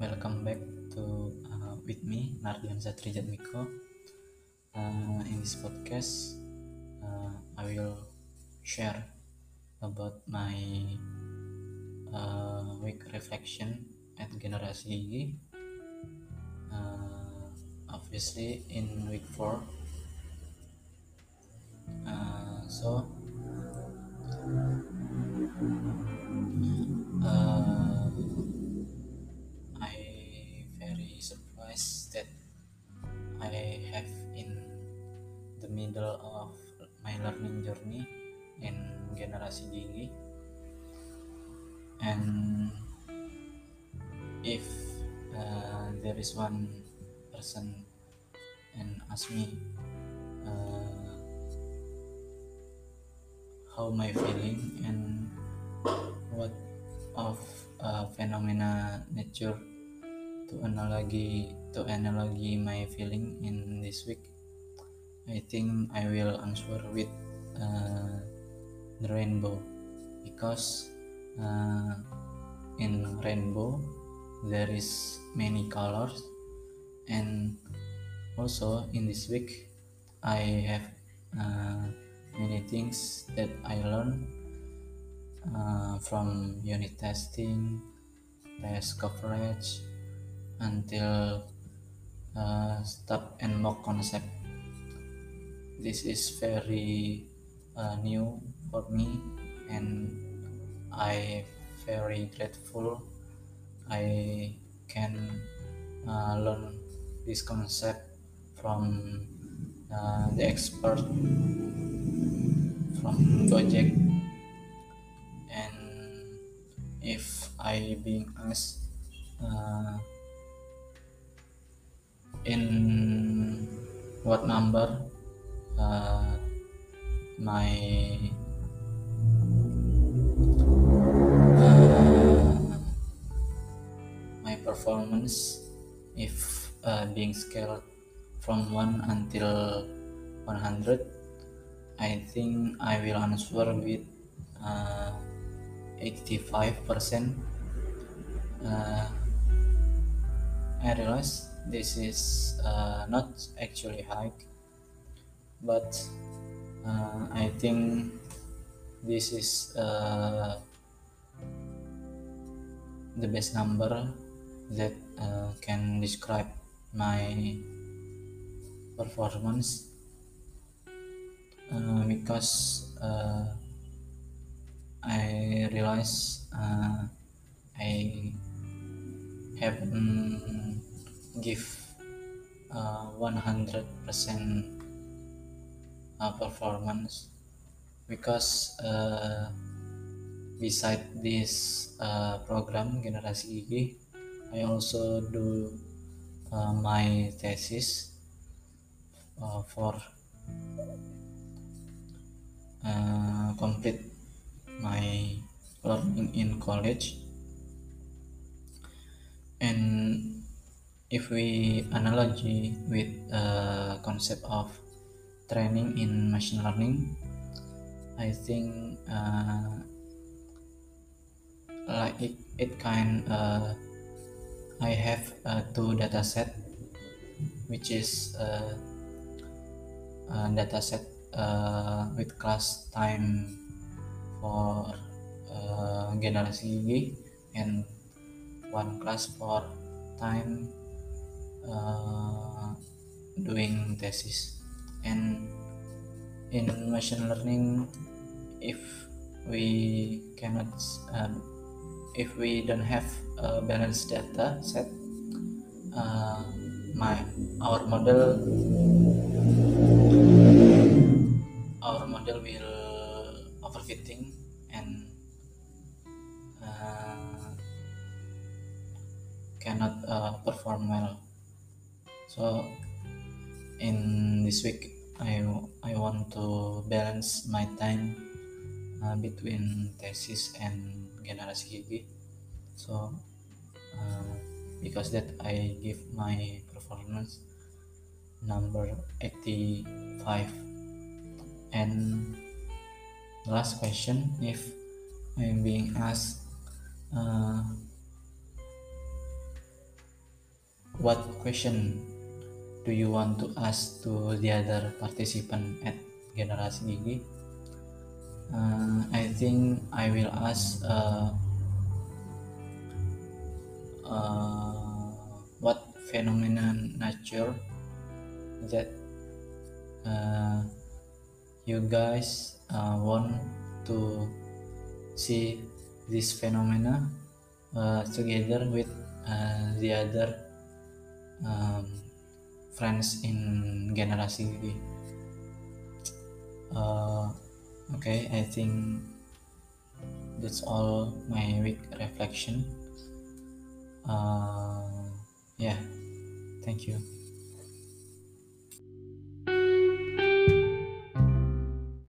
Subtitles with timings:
[0.00, 0.56] welcome back
[0.88, 3.68] to uh, with me Nardian Satrijat Miko
[4.70, 6.38] Uh, in this podcast,
[7.02, 7.98] uh, I will
[8.62, 9.02] share
[9.82, 10.54] about my
[12.14, 13.82] uh, week reflection
[14.14, 15.22] at Generasi ini
[16.70, 17.50] Uh,
[17.90, 19.58] obviously, in week four.
[22.06, 23.10] Uh, so.
[27.26, 28.59] Uh,
[31.70, 32.26] surprised that
[33.40, 34.58] I have in
[35.60, 36.50] the middle of
[37.04, 38.06] my learning journey
[38.60, 38.74] in
[39.14, 40.10] generasi gigi
[42.02, 42.70] and
[44.42, 44.64] if
[45.36, 46.68] uh, there is one
[47.32, 47.86] person
[48.74, 49.48] and ask me
[50.46, 51.14] uh,
[53.76, 55.30] how my feeling and
[56.34, 56.52] what
[57.16, 57.38] of
[57.80, 59.56] uh, phenomena nature
[60.50, 64.26] to analogy to analogy my feeling in this week.
[65.30, 67.10] I think i will answer with
[67.54, 68.18] uh,
[69.00, 69.62] the rainbow.
[70.26, 70.90] Because
[71.38, 71.94] uh,
[72.78, 73.78] in rainbow
[74.50, 76.22] there is many colors.
[77.08, 77.58] And
[78.36, 79.68] also in this week
[80.22, 80.86] i have
[81.36, 81.84] uh,
[82.38, 84.24] many things that i learned
[85.56, 87.80] uh, from unit testing
[88.60, 89.80] test coverage
[90.60, 91.44] until
[92.36, 94.26] uh, stop and mock concept.
[95.80, 97.26] This is very
[97.76, 99.20] uh, new for me
[99.70, 100.12] and
[100.92, 101.44] i
[101.86, 103.02] very grateful.
[103.90, 104.54] I
[104.86, 105.40] can
[106.06, 106.78] uh, learn
[107.26, 108.18] this concept
[108.60, 109.26] from
[109.90, 111.00] uh, the expert
[113.00, 113.96] from Gojek.
[115.50, 115.78] And
[117.02, 118.78] if I being asked
[119.42, 119.98] uh,
[122.50, 123.68] in
[124.26, 124.98] what number?
[125.78, 126.36] Uh,
[127.38, 127.70] my
[131.56, 132.52] uh,
[134.42, 135.64] my performance
[136.16, 137.80] if uh, being scaled
[138.40, 139.88] from 1 until
[140.44, 141.00] 100
[141.98, 144.04] I think I will answer with
[144.60, 145.12] uh,
[146.00, 147.36] 85%
[148.64, 149.06] uh,
[150.82, 153.28] I realize this is uh, not
[153.60, 154.32] actually high
[155.62, 155.92] but
[156.86, 158.12] uh, I think
[159.02, 160.56] this is uh,
[163.16, 164.08] the best number
[164.70, 166.46] that uh, can describe
[166.94, 167.56] my
[168.96, 169.86] performance.
[171.70, 173.46] Uh, because uh,
[175.04, 177.06] I realize uh,
[177.78, 178.32] I
[179.60, 180.69] haven't
[181.38, 181.62] give
[182.74, 183.86] uh, 100%
[186.20, 187.28] uh, performance
[188.08, 189.50] because uh,
[190.58, 194.00] beside this uh, program generasi gigi
[194.50, 195.78] I also do
[196.50, 198.18] uh, my thesis
[199.40, 199.94] uh, for
[202.84, 204.10] uh, complete
[204.80, 205.38] my
[205.84, 207.16] learning in college.
[209.60, 210.29] And
[211.10, 214.70] if we analogy with uh, concept of
[215.50, 217.18] training in machine learning
[218.14, 219.82] i think uh,
[221.90, 223.74] like it, it kind uh,
[224.80, 226.54] i have uh, two data set
[227.66, 228.70] which is uh,
[230.30, 231.02] a data set
[231.34, 233.58] uh, with class time
[234.38, 234.94] for
[235.50, 237.18] uh, generasi gigi
[237.58, 237.82] and
[238.70, 239.66] one class for
[240.22, 240.70] time
[241.68, 242.74] uh,
[243.42, 244.60] doing thesis.
[245.04, 245.48] And
[246.50, 247.86] in machine learning
[248.60, 248.78] if
[249.46, 250.68] we cannot
[251.14, 251.30] uh,
[252.14, 253.06] if we don't have
[253.38, 254.90] a balanced data set
[255.94, 256.42] uh,
[256.94, 257.16] my
[257.62, 258.34] our model
[261.82, 262.72] our model will
[263.62, 264.34] overfitting
[264.74, 265.06] and
[266.58, 267.54] uh,
[269.62, 271.29] cannot uh, perform well
[272.30, 272.62] so
[273.82, 275.42] in this week I,
[275.82, 278.14] I want to balance my time
[279.02, 282.06] uh, between thesis and generasi gigi
[282.78, 283.10] so
[283.98, 284.30] uh,
[284.78, 287.42] because that I give my performance
[288.46, 290.46] number 85
[291.74, 292.38] and
[293.50, 294.70] last question if
[295.34, 296.46] I'm being asked
[297.10, 297.66] uh,
[301.02, 302.09] what question
[302.84, 305.96] do you want to ask to the other participant at
[306.36, 307.16] generasi gigi?
[308.50, 311.30] Uh, I think I will ask uh,
[314.02, 314.74] uh,
[315.60, 317.54] what phenomenon nature
[318.72, 318.90] that
[320.02, 320.66] uh,
[321.64, 323.38] you guys uh, want
[323.86, 324.26] to
[325.14, 325.62] see
[326.08, 327.06] this phenomena
[327.76, 328.90] uh, together with
[329.28, 330.28] uh, the other
[331.46, 331.86] um,
[332.80, 334.48] friends in generasi
[336.72, 337.28] uh,
[337.92, 339.04] okay I think
[340.40, 342.64] that's all my week reflection.
[344.08, 344.80] Uh,
[345.60, 345.76] yeah
[346.64, 347.19] thank you